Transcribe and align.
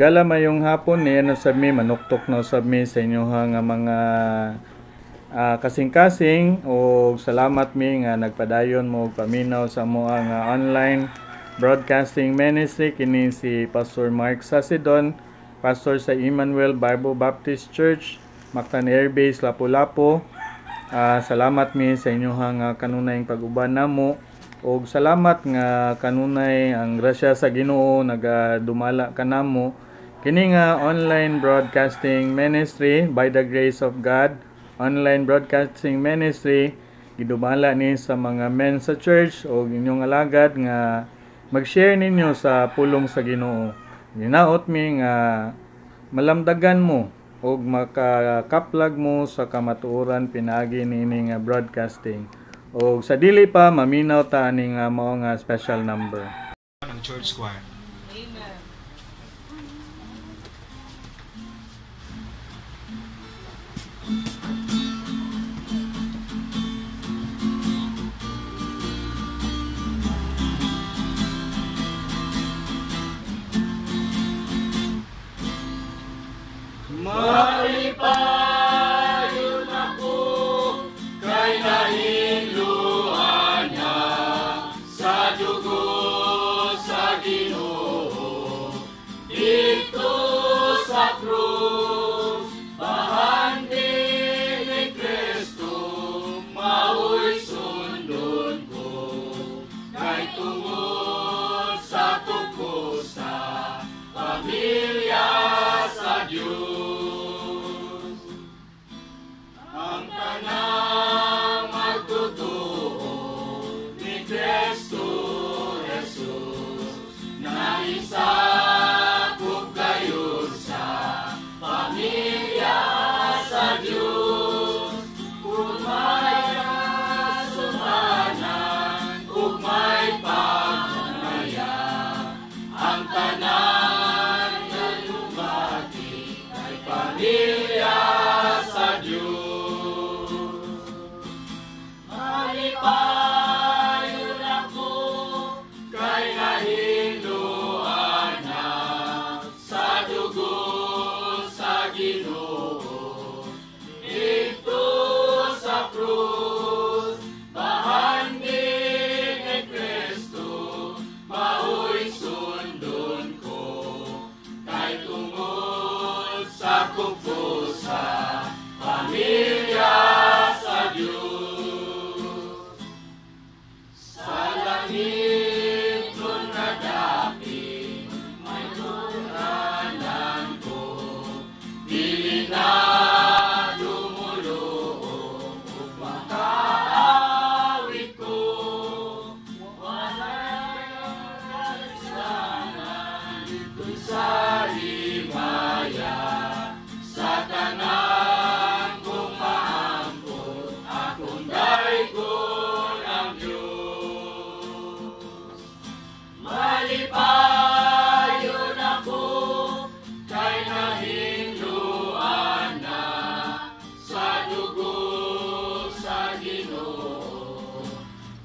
Gala 0.00 0.24
mayong 0.24 0.64
hapon. 0.64 1.04
Ni 1.04 1.20
ano 1.20 1.36
sa 1.36 1.52
mi 1.52 1.68
manuktok 1.76 2.24
na 2.24 2.40
sa 2.40 2.64
mi 2.64 2.88
sa 2.88 3.04
inyo 3.04 3.20
nga 3.28 3.60
mga 3.60 3.98
ah, 5.28 5.56
kasing-kasing. 5.60 6.64
O 6.64 7.20
salamat 7.20 7.76
mi 7.76 8.08
nga 8.08 8.16
nagpadayon 8.16 8.88
mo 8.88 9.12
paminaw 9.12 9.68
sa 9.68 9.84
mo 9.84 10.08
nga 10.08 10.56
online 10.56 11.04
broadcasting 11.60 12.32
ministry. 12.32 12.96
Kini 12.96 13.28
si 13.28 13.68
Pastor 13.68 14.08
Mark 14.08 14.40
Sasidon, 14.40 15.12
pastor 15.60 16.00
sa 16.00 16.16
Emmanuel 16.16 16.72
Bible 16.72 17.12
Baptist 17.12 17.68
Church, 17.68 18.16
Mactan 18.56 18.88
Air 18.88 19.12
Base, 19.12 19.44
Lapu-Lapu. 19.44 20.24
Ah, 20.88 21.20
salamat 21.20 21.76
mi 21.76 21.92
sa 22.00 22.08
inyo 22.08 22.32
nga 22.32 22.72
kanunay 22.72 23.20
pag-uban 23.28 23.76
namo 23.76 24.16
og 24.64 24.88
salamat 24.88 25.44
nga 25.44 26.00
kanunay 26.00 26.72
ang 26.72 26.96
grasya 26.96 27.36
sa 27.36 27.52
Ginoo 27.52 28.00
nagadumala 28.00 29.12
kanamo 29.12 29.89
kini 30.20 30.52
nga 30.52 30.76
online 30.76 31.40
broadcasting 31.40 32.36
ministry 32.36 33.08
by 33.08 33.32
the 33.32 33.40
grace 33.40 33.80
of 33.80 34.04
God 34.04 34.36
online 34.76 35.24
broadcasting 35.24 35.96
ministry 35.96 36.76
gidumala 37.16 37.72
ni 37.72 37.96
sa 37.96 38.20
mga 38.20 38.52
men 38.52 38.80
sa 38.84 38.96
church 39.00 39.48
o 39.48 39.64
inyong 39.64 40.04
alagad 40.04 40.56
nga 40.60 41.08
mag-share 41.48 41.96
ninyo 41.96 42.36
sa 42.36 42.68
pulong 42.72 43.08
sa 43.08 43.20
Ginoo. 43.24 43.76
Ginaot 44.16 44.68
mi 44.68 45.00
nga 45.00 45.14
malamdagan 46.12 46.80
mo 46.80 47.08
og 47.40 47.60
makakaplag 47.64 48.96
mo 48.96 49.24
sa 49.24 49.48
kamatuoran 49.48 50.28
pinagi 50.28 50.84
nini 50.84 51.32
nga 51.32 51.40
broadcasting. 51.40 52.28
O 52.76 53.00
sa 53.00 53.16
dili 53.16 53.48
pa 53.48 53.72
maminaw 53.72 54.24
ta 54.28 54.48
ani 54.48 54.76
nga 54.76 54.92
mao 54.92 55.16
special 55.40 55.80
number. 55.80 56.24
Ng 56.84 57.00
church 57.04 57.36
choir. 57.36 57.69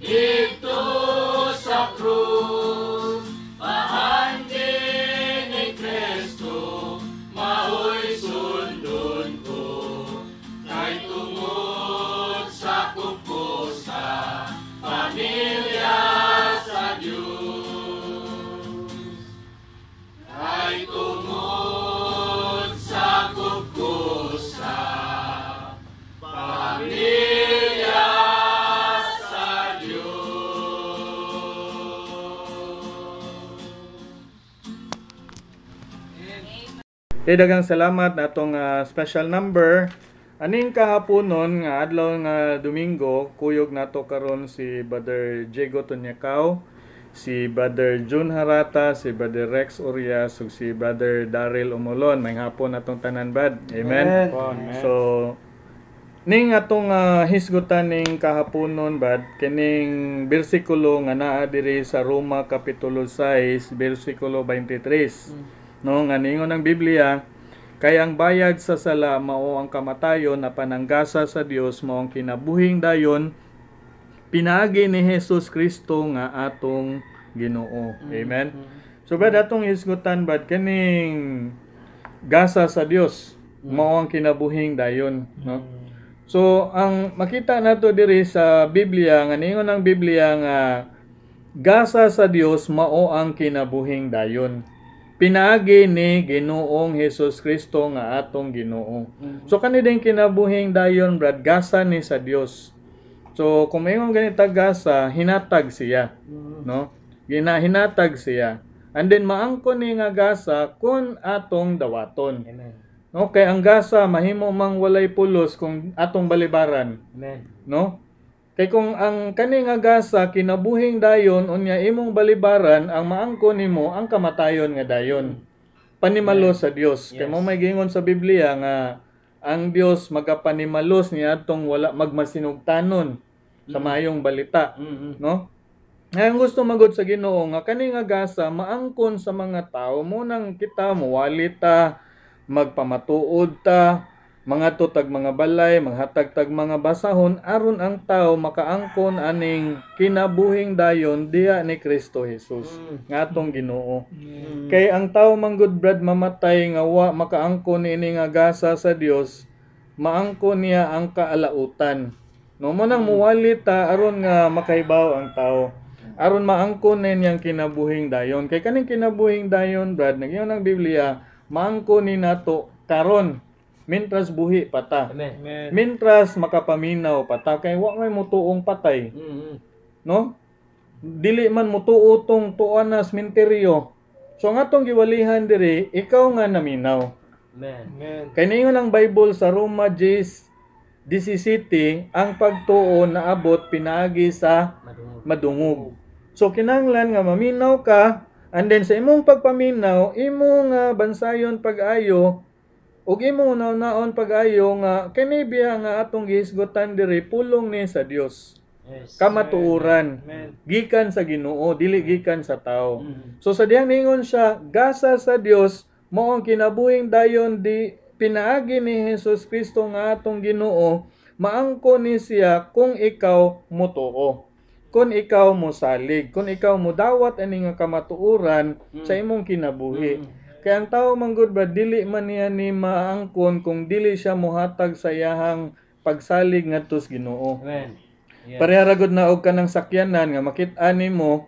itu 0.06 0.82
sakru. 1.58 2.35
Kay 37.26 37.42
dagang 37.42 37.66
salamat 37.66 38.14
na 38.14 38.30
atong 38.30 38.54
ah, 38.54 38.86
special 38.86 39.26
number. 39.26 39.90
Aning 40.38 40.70
kahaponon 40.70 41.66
nga 41.66 41.82
adlaw 41.82 42.14
nga 42.22 42.62
Domingo, 42.62 43.34
kuyog 43.42 43.74
nato 43.74 44.06
karon 44.06 44.46
si 44.46 44.86
Brother 44.86 45.50
Diego 45.50 45.82
Tonyakaw, 45.82 46.62
si 47.18 47.50
Brother 47.50 48.06
Jun 48.06 48.30
Harata, 48.30 48.94
si 48.94 49.10
Brother 49.10 49.50
Rex 49.50 49.82
Urias, 49.82 50.38
ug 50.38 50.54
si 50.54 50.70
Brother 50.70 51.26
Daryl 51.26 51.74
Umulon. 51.74 52.22
May 52.22 52.38
hapon 52.38 52.78
natong 52.78 53.02
tanan 53.02 53.34
bad. 53.34 53.58
Amen. 53.74 54.30
So 54.86 55.34
ning 56.30 56.54
atong 56.54 56.94
ah, 56.94 57.26
hisgutan 57.26 57.90
ning 57.90 58.22
kahaponon 58.22 59.02
bad 59.02 59.26
kining 59.42 60.30
bersikulo 60.30 61.02
nga 61.10 61.18
naa 61.18 61.50
diri 61.50 61.82
sa 61.90 62.06
Roma 62.06 62.46
kapitulo 62.46 63.10
6 63.10 63.74
bersikulo 63.74 64.46
23. 64.46 65.55
No 65.86 66.02
nga 66.10 66.18
ningon 66.18 66.50
ng 66.50 66.66
Biblia 66.66 67.22
kay 67.78 68.02
ang 68.02 68.18
bayad 68.18 68.58
sa 68.58 68.74
sala 68.74 69.22
mao 69.22 69.62
ang 69.62 69.70
kamatayon 69.70 70.42
na 70.42 70.50
pananggasa 70.50 71.30
sa 71.30 71.46
Dios 71.46 71.86
mao 71.86 72.02
ang 72.02 72.10
kinabuhing 72.10 72.82
dayon 72.82 73.38
pinaagi 74.34 74.90
ni 74.90 75.06
Hesus 75.06 75.54
Kristo 75.54 76.02
nga 76.18 76.34
atong 76.50 77.06
Ginoo. 77.38 77.94
Amen. 78.10 78.58
So 79.06 79.22
Brad, 79.22 79.38
atong 79.38 79.70
isgutan 79.70 80.26
Brad, 80.26 80.50
kaning 80.50 81.54
gasa 82.26 82.66
sa 82.66 82.82
Dios 82.82 83.38
mao 83.62 84.02
ang 84.02 84.10
kinabuhing 84.10 84.74
dayon, 84.74 85.30
no? 85.46 85.62
So 86.26 86.74
ang 86.74 87.14
makita 87.14 87.62
nato 87.62 87.94
diri 87.94 88.26
sa 88.26 88.66
Biblia 88.66 89.22
nga 89.30 89.38
ningon 89.38 89.70
ang 89.70 89.86
Biblia 89.86 90.34
nga 90.34 90.60
gasa 91.54 92.10
sa 92.10 92.26
Dios 92.26 92.66
mao 92.66 93.14
ang 93.14 93.38
kinabuhing 93.38 94.10
dayon. 94.10 94.66
Pinaagi 95.16 95.88
ni 95.88 96.28
Ginoong 96.28 96.92
Hesus 97.00 97.40
Kristo 97.40 97.88
nga 97.96 98.20
atong 98.20 98.52
Ginoo. 98.52 99.08
So 99.48 99.64
kani 99.64 99.80
din 99.80 100.04
kinabuhing 100.04 100.76
dayon 100.76 101.16
Brad, 101.16 101.40
gasa 101.40 101.88
ni 101.88 102.04
sa 102.04 102.20
Dios. 102.20 102.76
So 103.32 103.72
kung 103.72 103.88
mayong 103.88 104.12
ganita 104.12 104.44
gasa, 104.48 105.08
hinatag 105.08 105.72
siya, 105.72 106.12
no? 106.68 106.92
Gina 107.32 107.60
hinatag 107.64 108.20
siya. 108.20 108.60
And 108.96 109.08
then 109.08 109.24
maangkon 109.24 109.80
ni 109.80 109.96
nga 109.96 110.12
gasa 110.12 110.72
kun 110.80 111.16
atong 111.24 111.80
dawaton. 111.80 112.44
Amen. 112.44 112.76
Okay, 113.16 113.48
ang 113.48 113.64
gasa 113.64 114.04
mahimo 114.12 114.52
mang 114.52 114.84
walay 114.84 115.08
pulos 115.08 115.56
kung 115.56 115.96
atong 115.96 116.28
balibaran, 116.28 117.00
Amen. 117.16 117.48
no? 117.64 118.04
Kay 118.56 118.72
kung 118.72 118.96
ang 118.96 119.36
kani 119.36 119.68
nga 119.68 119.76
gasa 119.76 120.32
kinabuhing 120.32 121.04
dayon 121.04 121.52
unya 121.52 121.76
imong 121.76 122.16
balibaran 122.16 122.88
ang 122.88 123.04
maangkon 123.04 123.60
nimo 123.60 123.92
ang 123.92 124.08
kamatayon 124.08 124.80
nga 124.80 124.96
dayon. 124.96 125.44
Panimalos 126.00 126.64
sa 126.64 126.72
Dios. 126.72 127.12
Kay 127.12 127.28
mo 127.28 127.44
may 127.44 127.60
gingon 127.60 127.92
sa 127.92 128.00
Biblia 128.00 128.56
nga 128.56 128.76
ang 129.44 129.76
Dios 129.76 130.08
magapanimalos 130.08 131.12
niya 131.12 131.36
atong 131.36 131.68
wala 131.68 131.92
magmasinugtanon 131.92 133.20
sa 133.68 133.78
mayong 133.82 134.24
balita, 134.24 134.78
Mm-hmm. 134.78 135.14
no? 135.20 135.52
Ngayon 136.16 136.36
gusto 136.40 136.64
magod 136.64 136.96
sa 136.96 137.04
Ginoo 137.04 137.44
nga 137.52 137.60
kani 137.60 137.92
nga 137.92 138.06
gasa 138.08 138.48
maangkon 138.48 139.20
sa 139.20 139.36
mga 139.36 139.68
tao 139.68 140.00
mo 140.00 140.24
nang 140.24 140.56
kita 140.56 140.96
muwali 140.96 141.52
ta 141.52 142.00
magpamatuod 142.48 143.60
ta 143.60 144.08
mga 144.46 144.78
tutag 144.78 145.10
mga 145.10 145.34
balay 145.34 145.82
maghatag 145.82 146.30
tag 146.38 146.54
mga 146.54 146.78
basahon 146.78 147.42
aron 147.42 147.82
ang 147.82 147.98
tao 148.06 148.38
makaangkon 148.38 149.18
aning 149.18 149.82
kinabuhing 149.98 150.78
dayon 150.78 151.34
diha 151.34 151.66
ni 151.66 151.82
Kristo 151.82 152.30
Jesus. 152.30 152.70
Nga 153.10 153.26
atong 153.26 153.50
Ginoo. 153.50 154.06
Kay 154.70 154.94
ang 154.94 155.10
tao 155.10 155.34
manggod 155.34 155.74
brad 155.82 155.98
mamatay 155.98 156.78
nga 156.78 156.86
wa 156.86 157.10
makaangkon 157.10 157.90
ini 157.90 158.22
nga 158.22 158.30
gasa 158.30 158.78
sa 158.78 158.94
Dios 158.94 159.50
maangkon 159.98 160.62
niya 160.62 160.94
ang 160.94 161.10
kaalautan. 161.10 162.14
No 162.62 162.70
mo 162.70 162.86
nang 162.86 163.02
muwali 163.02 163.58
ta 163.58 163.90
aron 163.90 164.22
nga 164.22 164.46
makahibaw 164.54 165.26
ang 165.26 165.34
tao. 165.34 165.74
Aron 166.22 166.46
maangkon 166.46 167.02
niyang 167.02 167.42
kinabuhing 167.42 168.14
dayon. 168.14 168.46
Kay 168.46 168.62
kaning 168.62 168.86
kinabuhing 168.86 169.50
dayon 169.50 169.98
brad 169.98 170.22
nagyon 170.22 170.54
ang 170.54 170.62
Biblia 170.62 171.26
maangkon 171.50 172.14
ni 172.14 172.22
nato 172.22 172.70
karon 172.86 173.42
mintras 173.86 174.30
buhi 174.30 174.66
pata 174.66 175.14
Amen. 175.14 175.38
Amen. 175.42 175.68
mintras 175.70 176.34
makapaminaw 176.36 177.24
pata 177.24 177.58
kay 177.58 177.74
wa 177.74 177.94
may 177.96 178.10
mutuong 178.10 178.62
patay 178.62 179.10
Mm-hmm. 179.10 179.54
no 180.04 180.34
dili 181.00 181.46
man 181.48 181.70
mutuo 181.70 182.18
tong 182.26 182.54
tuan 182.54 182.90
na 182.90 183.06
sementeryo 183.06 183.94
so 184.42 184.50
nga 184.50 184.66
tong 184.66 184.84
giwalihan 184.84 185.46
diri 185.46 185.88
ikaw 185.94 186.34
nga 186.34 186.46
naminaw 186.46 187.14
Amen. 187.56 187.84
Amen. 187.96 188.24
kay 188.34 188.46
ningon 188.46 188.74
ang 188.74 188.90
Bible 188.90 189.32
sa 189.32 189.48
Roma 189.48 189.88
10:17 189.88 192.10
ang 192.12 192.36
pagtuo 192.36 193.06
naabot 193.06 193.70
pinaagi 193.70 194.34
sa 194.34 194.82
Madungog. 194.82 195.22
madungog. 195.24 195.82
So 196.36 196.52
kinahanglan 196.52 197.14
nga 197.14 197.22
maminaw 197.22 197.80
ka 197.80 198.26
and 198.50 198.66
then 198.68 198.82
sa 198.82 198.96
imong 198.96 199.24
pagpaminaw, 199.24 200.16
imong 200.16 200.68
uh, 200.72 200.92
bansayon 200.96 201.60
pag-ayo 201.60 202.44
ug 203.06 203.22
imong 203.22 203.54
naon 203.78 204.18
pag-ayo 204.18 204.74
nga 204.82 205.14
kini 205.14 205.46
biya 205.46 205.78
nga 205.78 206.02
atong 206.02 206.26
gihisgotan 206.26 206.98
diri 206.98 207.22
pulong 207.22 207.70
ni 207.70 207.86
sa 207.86 208.02
Dios. 208.02 208.58
Yes. 208.86 209.18
Kamatuoran 209.18 210.22
Amen. 210.26 210.54
gikan 210.62 211.10
sa 211.10 211.26
Ginoo 211.26 211.74
dili 211.74 212.06
gikan 212.06 212.46
sa 212.46 212.62
tao. 212.62 213.02
Mm. 213.02 213.42
So 213.42 213.54
sa 213.54 213.66
diyang 213.66 213.90
ningon 213.90 214.22
siya 214.22 214.62
gasa 214.62 215.18
sa 215.18 215.42
Dios 215.42 215.90
mao 216.14 216.38
ang 216.38 216.46
kinabuhing 216.46 217.10
dayon 217.10 217.66
di 217.66 217.98
pinaagi 218.22 218.78
ni 218.78 219.10
Hesus 219.10 219.50
Kristo 219.50 219.90
nga 219.90 220.14
atong 220.14 220.38
Ginoo 220.38 221.10
maangko 221.42 221.98
ni 221.98 222.22
siya 222.22 222.70
kung 222.72 222.94
ikaw 222.94 223.66
mutuo 223.68 224.48
kung 224.96 225.12
ikaw 225.12 225.52
mo 225.52 225.76
salig 225.76 226.32
kung 226.32 226.48
ikaw 226.48 226.80
mo 226.80 226.96
dawat 226.96 227.36
ani 227.44 227.68
nga 227.68 227.76
kamatuoran 227.76 228.80
sa 229.04 229.12
imong 229.20 229.44
kinabuhi 229.44 230.24
kaya 230.66 230.82
ang 230.82 230.90
tao 230.90 231.14
manggod 231.14 231.54
ba 231.54 231.70
dili 231.70 232.02
man 232.10 232.26
niya 232.26 232.50
ni 232.50 232.74
maangkon 232.74 233.62
kung 233.62 233.86
dili 233.86 234.18
siya 234.18 234.34
mohatag 234.34 234.98
sa 234.98 235.14
iyahang 235.14 235.78
pagsalig 236.02 236.66
ngadto 236.66 236.98
sa 236.98 237.06
Ginoo 237.14 237.62
Amen. 237.62 238.02
Yes. 238.50 238.58
Pareha 238.62 238.82
ragod 238.86 239.14
na 239.14 239.30
og 239.30 239.46
kanang 239.46 239.70
sakyanan 239.70 240.34
nga 240.34 240.42
makit-an 240.42 240.98
nimo 240.98 241.46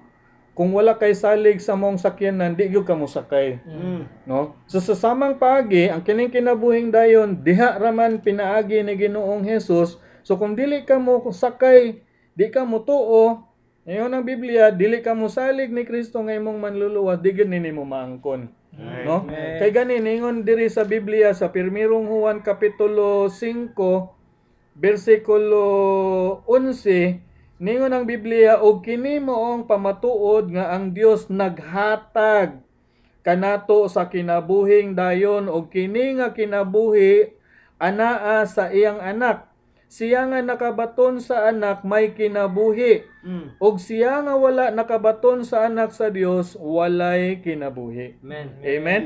kung 0.57 0.73
wala 0.73 0.97
kay 0.97 1.13
salig 1.13 1.61
sa 1.61 1.77
mong 1.77 2.01
sakyanan 2.01 2.57
di 2.57 2.65
gyud 2.69 2.85
ka 2.85 2.97
mosakay 2.97 3.61
Mm. 3.61 4.09
no 4.25 4.57
so 4.65 4.81
sa 4.81 4.97
samang 4.97 5.37
paagi 5.37 5.89
ang 5.93 6.01
kining 6.01 6.33
kinabuhing 6.33 6.89
dayon 6.89 7.37
diha 7.37 7.77
raman 7.77 8.17
pinaagi 8.17 8.81
ni 8.81 8.97
Ginoong 8.97 9.45
Hesus 9.45 10.01
so 10.25 10.33
kung 10.41 10.57
dili 10.57 10.81
ka 10.81 10.97
mo 10.97 11.21
sakay 11.29 12.01
di 12.33 12.45
ka 12.49 12.65
mo 12.65 12.81
tuo 12.81 13.45
ngayon 13.85 14.09
ang 14.17 14.25
Biblia 14.25 14.73
dili 14.73 15.05
ka 15.05 15.13
mo 15.13 15.29
salig 15.29 15.69
ni 15.69 15.85
Kristo 15.85 16.17
nga 16.25 16.33
imong 16.33 16.57
manluluwas 16.57 17.21
di 17.21 17.37
gyud 17.37 17.49
nimo 17.53 17.85
maangkon 17.85 18.56
no? 18.77 19.25
Kay 19.29 19.73
gani 19.73 19.97
ningon 19.97 20.45
diri 20.45 20.69
sa 20.69 20.85
Biblia 20.85 21.33
sa 21.33 21.49
pirmirong 21.49 22.05
Juan 22.05 22.45
kapitulo 22.45 23.27
5 23.29 23.73
bersikulo 24.77 25.65
11 26.45 27.25
ningon 27.57 27.89
ang 27.89 28.05
Biblia 28.05 28.61
og 28.61 28.85
kini 28.85 29.17
moong 29.17 29.65
pamatuod 29.65 30.53
nga 30.53 30.77
ang 30.77 30.93
Dios 30.93 31.25
naghatag 31.33 32.61
kanato 33.25 33.89
sa 33.89 34.05
kinabuhing 34.05 34.93
dayon 34.93 35.49
og 35.49 35.73
kini 35.73 36.21
nga 36.21 36.37
kinabuhi 36.37 37.33
anaa 37.81 38.45
sa 38.45 38.69
iyang 38.69 39.01
anak 39.01 39.46
siya 39.87 40.27
nga 40.27 40.43
nakabaton 40.43 41.23
sa 41.23 41.47
anak 41.47 41.87
may 41.87 42.11
kinabuhi 42.11 43.07
Mm. 43.27 43.59
og 43.59 43.75
siya 43.75 44.23
nga 44.23 44.35
wala 44.39 44.71
nakabaton 44.71 45.43
sa 45.43 45.67
anak 45.67 45.91
sa 45.91 46.07
Dios 46.07 46.55
walay 46.55 47.43
kinabuhi 47.43 48.19
Amen. 48.23 48.47
Amen. 48.63 49.03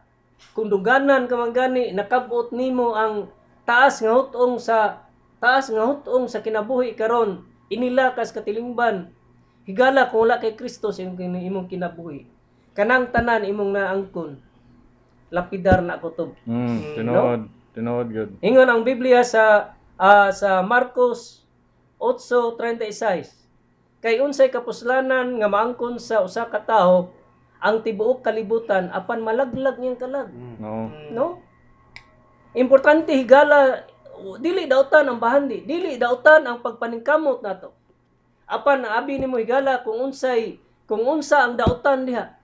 kung 0.55 0.71
duganan 0.71 1.27
ka 1.27 1.35
man 1.35 1.53
gani 1.53 1.91
nakabot 1.93 2.49
nimo 2.55 2.97
ang 2.97 3.29
taas 3.69 4.01
nga 4.01 4.15
hutong 4.15 4.57
sa 4.57 5.05
taas 5.43 5.69
nga 5.69 5.85
hutong 5.85 6.27
sa 6.31 6.41
kinabuhi 6.41 6.97
karon 6.97 7.45
inilakas 7.69 8.33
katilingban 8.33 9.13
higala 9.69 10.09
kung 10.09 10.27
wala 10.29 10.41
kay 10.41 10.57
Kristo 10.57 10.93
sa 10.93 11.03
imong 11.05 11.41
imong 11.41 11.69
kinabuhi 11.69 12.25
kanang 12.73 13.11
tanan 13.13 13.45
imong 13.45 13.77
naangkon 13.77 14.41
lapidar 15.31 15.81
na 15.85 16.01
kutob 16.01 16.35
Mm. 16.47 16.79
Tinuod. 16.99 17.43
Tinuod 17.71 18.09
good. 18.11 18.31
Ingon 18.43 18.67
ang 18.67 18.83
Biblia 18.83 19.23
sa 19.23 19.75
ah, 19.95 20.35
sa 20.35 20.59
Marcos 20.67 21.47
8:36. 22.03 23.31
Kay 24.01 24.19
unsay 24.25 24.49
kapuslanan 24.49 25.39
nga 25.39 25.47
maangkon 25.47 26.01
sa 26.01 26.25
usa 26.25 26.49
ka 26.49 26.59
tawo 26.59 27.13
ang 27.61 27.85
tibuok 27.85 28.25
kalibutan 28.25 28.89
apan 28.91 29.21
malaglag 29.21 29.77
niyang 29.77 30.01
kalag, 30.01 30.33
No. 30.33 30.89
no? 31.13 31.27
Importante 32.57 33.13
higala 33.13 33.85
dili 34.41 34.65
dautan 34.65 35.07
ang 35.07 35.21
bahandi, 35.21 35.63
dili 35.69 36.01
dautan 36.01 36.49
ang 36.49 36.65
pagpaningkamot 36.65 37.45
nato. 37.45 37.77
Apan 38.51 38.83
abi 38.83 39.23
nimo 39.23 39.39
higala 39.39 39.87
kung 39.87 40.11
unsay 40.11 40.59
kung 40.91 41.07
unsa 41.07 41.47
ang 41.47 41.55
dautan 41.55 42.03
diha. 42.03 42.35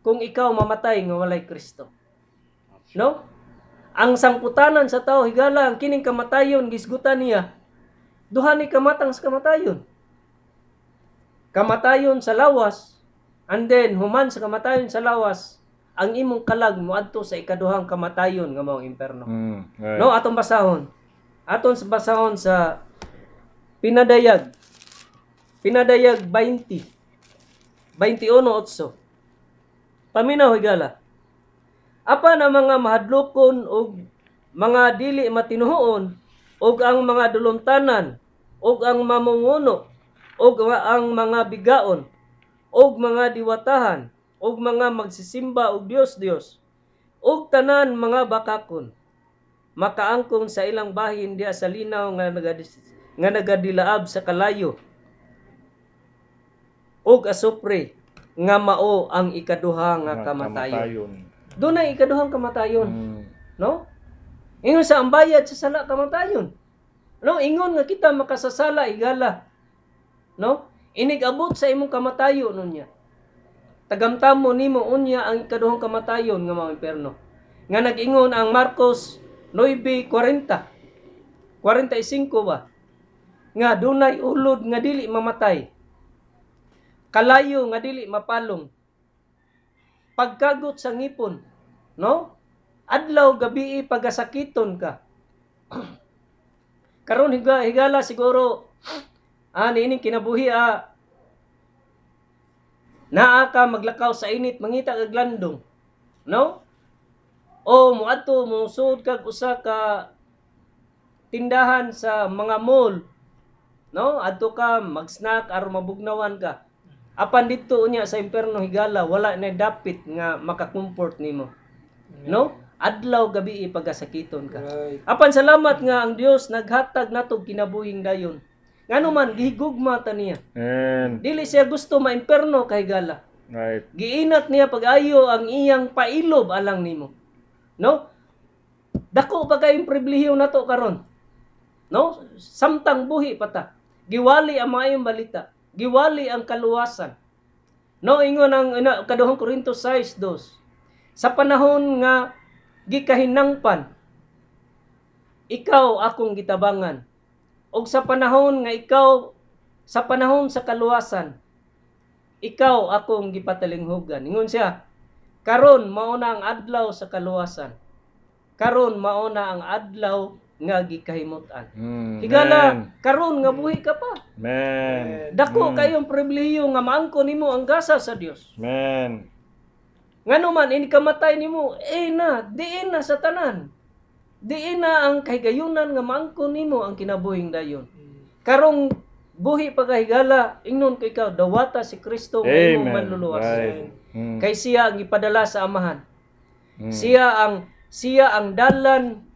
Kung 0.00 0.24
ikaw 0.24 0.48
mamatay 0.56 1.04
nga 1.04 1.12
walay 1.12 1.44
Kristo. 1.44 1.92
No? 2.96 3.20
Ang 3.92 4.16
sangputanan 4.16 4.88
sa 4.88 5.04
tao 5.04 5.28
higala 5.28 5.68
ang 5.68 5.76
kining 5.76 6.00
kamatayon 6.00 6.72
gisgutan 6.72 7.20
niya. 7.20 7.52
Duha 8.32 8.56
ni 8.56 8.72
kamatang 8.72 9.12
sa 9.12 9.28
kamatayon. 9.28 9.84
Kamatayon 11.52 12.24
sa 12.24 12.32
lawas 12.32 12.96
and 13.44 13.68
then 13.68 14.00
human 14.00 14.32
sa 14.32 14.40
kamatayon 14.40 14.88
sa 14.88 15.04
lawas 15.04 15.60
ang 15.92 16.16
imong 16.16 16.48
kalag 16.48 16.80
moadto 16.80 17.20
sa 17.20 17.36
ikaduhang 17.36 17.84
kamatayon 17.84 18.56
nga 18.56 18.64
mao 18.64 18.80
imperno. 18.80 19.28
Mm. 19.28 19.60
Right. 19.76 20.00
No, 20.00 20.16
atong 20.16 20.32
basahon. 20.32 20.88
Aton 21.44 21.76
sa 21.76 21.84
basahon 21.84 22.40
sa 22.40 22.80
Pinadayag. 23.80 24.52
Pinadayag 25.60 26.24
20. 26.24 26.88
21.8. 28.00 28.96
Paminaw 30.08 30.56
higala. 30.56 30.96
Apa 32.00 32.32
na 32.32 32.48
mga 32.48 32.80
mahadlokon 32.80 33.68
og 33.68 34.00
mga 34.56 34.96
dili 34.96 35.28
matinuhoon 35.28 36.16
og 36.56 36.76
ang 36.80 37.04
mga 37.04 37.36
dulumtanan 37.36 38.16
og 38.56 38.80
ang 38.88 39.04
mamunguno 39.04 39.84
og 40.40 40.64
ang 40.64 41.12
mga 41.12 41.52
bigaon 41.52 42.08
og 42.72 42.90
mga 42.96 43.36
diwatahan 43.36 44.08
og 44.40 44.56
mga 44.56 44.88
magsisimba 44.88 45.76
og 45.76 45.84
Dios 45.84 46.16
Dios 46.16 46.56
og 47.20 47.52
tanan 47.52 47.92
mga 48.00 48.24
bakakon 48.24 48.96
makaangkong 49.76 50.48
sa 50.48 50.64
ilang 50.64 50.96
bahin 50.96 51.36
diya 51.36 51.52
sa 51.52 51.68
linaw 51.68 52.08
nga 52.16 53.28
nagadilaab 53.28 54.08
sa 54.08 54.24
kalayo 54.24 54.80
ug 57.04 57.26
asupre 57.26 57.96
nga 58.36 58.56
mao 58.56 59.08
ang 59.10 59.34
ikaduha 59.34 60.00
nga 60.06 60.14
kamatayon. 60.24 61.26
Dunay 61.58 61.92
ikaduhang 61.92 62.32
kamatayon, 62.32 62.88
Mm. 62.88 63.20
no? 63.60 63.84
Ingon 64.60 64.84
sa 64.84 65.00
ang 65.00 65.08
bayad 65.08 65.44
sa 65.48 65.56
sala 65.56 65.88
kamatayon. 65.88 66.52
No, 67.20 67.36
ingon 67.40 67.76
nga 67.76 67.84
kita 67.84 68.12
makasasala 68.12 68.88
igala. 68.88 69.44
No? 70.40 70.68
Inigabot 70.96 71.52
sa 71.52 71.68
imong 71.68 71.92
kamatayon 71.92 72.56
nunya. 72.56 72.88
Tagamtamo 73.90 74.54
nimo 74.54 74.86
unya 74.86 75.26
ang 75.26 75.44
ikaduhang 75.44 75.82
kamatayon 75.82 76.40
nga 76.46 76.54
mga 76.54 76.72
imperno. 76.78 77.10
Nga 77.68 77.80
nag-ingon 77.90 78.32
ang 78.32 78.54
Marcos 78.54 79.18
9:40. 79.52 80.70
45 81.60 82.46
ba? 82.46 82.70
Nga 83.52 83.70
dunay 83.82 84.22
ulod 84.22 84.64
nga 84.64 84.78
dili 84.80 85.04
mamatay. 85.10 85.68
Kalayo 87.10 87.66
nga 87.70 87.82
dili 87.82 88.06
mapalong. 88.06 88.70
Pagkagot 90.14 90.78
sa 90.78 90.94
ngipon, 90.94 91.42
no? 91.98 92.38
Adlaw 92.86 93.34
gabi 93.38 93.82
pagasakiton 93.86 94.78
ka. 94.78 95.02
Karon 97.06 97.34
higa 97.34 97.66
higala 97.66 98.02
siguro 98.02 98.70
ah 99.50 99.70
niining 99.74 100.02
kinabuhi 100.02 100.46
ah 100.50 100.90
naa 103.10 103.50
ka 103.50 103.66
maglakaw 103.66 104.14
sa 104.14 104.30
init 104.30 104.62
mangita 104.62 104.94
kag 104.94 105.14
landong. 105.14 105.58
No? 106.26 106.62
O 107.66 107.94
muadto 107.94 108.46
musud 108.46 109.02
kag 109.02 109.26
usa 109.26 109.58
ka 109.58 110.14
tindahan 111.34 111.90
sa 111.90 112.30
mga 112.30 112.62
mall. 112.62 113.02
No? 113.90 114.22
Adto 114.22 114.54
ka 114.54 114.78
mag-snack 114.78 115.50
aron 115.50 115.74
mabugnawan 115.74 116.38
ka. 116.38 116.62
Apan 117.20 117.52
dito 117.52 117.84
unya 117.84 118.08
sa 118.08 118.16
imperno 118.16 118.64
higala 118.64 119.04
wala 119.04 119.36
na 119.36 119.52
dapit 119.52 120.00
nga 120.08 120.40
makakomfort 120.40 121.20
nimo. 121.20 121.52
No? 122.24 122.56
Adlaw 122.80 123.28
gabi 123.28 123.68
pagasakiton 123.68 124.48
ka. 124.48 124.56
Right. 124.64 125.04
Apan 125.04 125.28
salamat 125.28 125.84
nga 125.84 126.00
ang 126.00 126.16
Dios 126.16 126.48
naghatag 126.48 127.12
nato 127.12 127.44
kinabuhing 127.44 128.00
dayon. 128.00 128.40
Ngano 128.88 129.12
man 129.12 129.36
gihigugma 129.36 130.00
ta 130.00 130.16
niya. 130.16 130.40
Amen. 130.56 131.20
Dili 131.20 131.44
siya 131.44 131.68
gusto 131.68 132.00
maimperno 132.00 132.64
kay 132.64 132.88
gala. 132.88 133.20
Right. 133.52 133.84
Giinat 133.92 134.48
niya 134.48 134.72
pag-ayo 134.72 135.28
ang 135.28 135.44
iyang 135.44 135.92
pailob 135.92 136.48
alang 136.48 136.80
nimo. 136.80 137.12
No? 137.76 138.08
Dako 139.12 139.44
pa 139.44 139.60
kayong 139.60 139.84
pribilehiyo 139.84 140.32
nato 140.32 140.64
karon. 140.64 141.04
No? 141.92 142.24
Samtang 142.40 143.04
buhi 143.04 143.36
pata. 143.36 143.76
Giwali 144.08 144.56
ang 144.56 144.72
maayong 144.72 145.04
balita. 145.04 145.52
Giwali 145.74 146.26
ang 146.26 146.42
kaluwasan. 146.42 147.14
No, 148.00 148.24
ingon 148.24 148.50
ang 148.50 148.68
ina, 148.74 149.04
kaduhang 149.04 149.36
Korinto 149.36 149.76
6:2. 149.76 150.18
Sa 151.14 151.36
panahon 151.36 152.00
nga 152.00 152.32
gikahinangpan 152.88 153.92
ikaw 155.50 156.00
akong 156.06 156.38
gitabangan. 156.38 157.02
Og 157.70 157.86
sa 157.86 158.02
panahon 158.02 158.64
nga 158.64 158.72
ikaw 158.72 159.34
sa 159.84 160.06
panahon 160.06 160.46
sa 160.46 160.62
kaluwasan 160.62 161.34
ikaw 162.40 162.88
akong 162.96 163.36
gipatalinghugan. 163.36 164.24
Ingon 164.24 164.48
siya, 164.48 164.88
karon 165.44 165.92
mao 165.92 166.16
na 166.16 166.38
ang 166.38 166.42
adlaw 166.42 166.88
sa 166.88 167.06
kaluwasan. 167.12 167.76
Karon 168.56 168.96
mao 168.96 169.28
na 169.28 169.44
ang 169.52 169.62
adlaw 169.62 170.32
nga 170.60 170.84
gikahimutan. 170.84 171.72
Mm. 171.72 172.20
Higala, 172.20 172.92
karon 173.00 173.40
nga 173.40 173.48
buhi 173.48 173.80
ka 173.80 173.96
pa. 173.96 174.12
Amen. 174.36 175.32
Dako 175.32 175.72
kayong 175.72 176.04
pribilehiyo 176.04 176.68
nga 176.68 176.84
maangko 176.84 177.24
nimo 177.24 177.48
ang 177.48 177.64
gasa 177.64 177.96
sa 177.96 178.12
Dios. 178.12 178.52
Amen. 178.60 179.24
Ngano 180.28 180.52
man 180.52 180.68
ini 180.68 180.84
kamatay 180.84 181.40
nimo, 181.40 181.80
eh 181.80 182.12
na, 182.12 182.44
diin 182.44 182.92
na 182.92 183.00
sa 183.00 183.16
tanan. 183.16 183.72
Diin 184.40 184.84
na 184.84 185.08
ang 185.08 185.24
kahigayunan 185.24 185.96
nga 185.96 186.04
maangko 186.04 186.52
nimo 186.52 186.84
ang 186.84 186.92
kinabuhing 186.92 187.48
dayon. 187.48 187.88
Karong 188.44 188.92
buhi 189.40 189.72
pagahigala, 189.72 190.60
ingnon 190.68 191.00
ko 191.00 191.08
ikaw, 191.08 191.32
dawata 191.32 191.80
si 191.80 191.96
Kristo 191.96 192.44
nga 192.44 192.52
imong 192.52 192.92
manluluwas. 192.92 193.48
Right. 193.48 193.96
Mm. 194.12 194.38
Kay 194.44 194.52
siya 194.52 194.92
ang 194.92 195.00
ipadala 195.00 195.48
sa 195.48 195.64
amahan. 195.64 196.04
Mm. 196.76 196.92
Siya 196.92 197.26
ang 197.48 197.54
siya 197.90 198.36
ang 198.36 198.54
dalan 198.54 199.29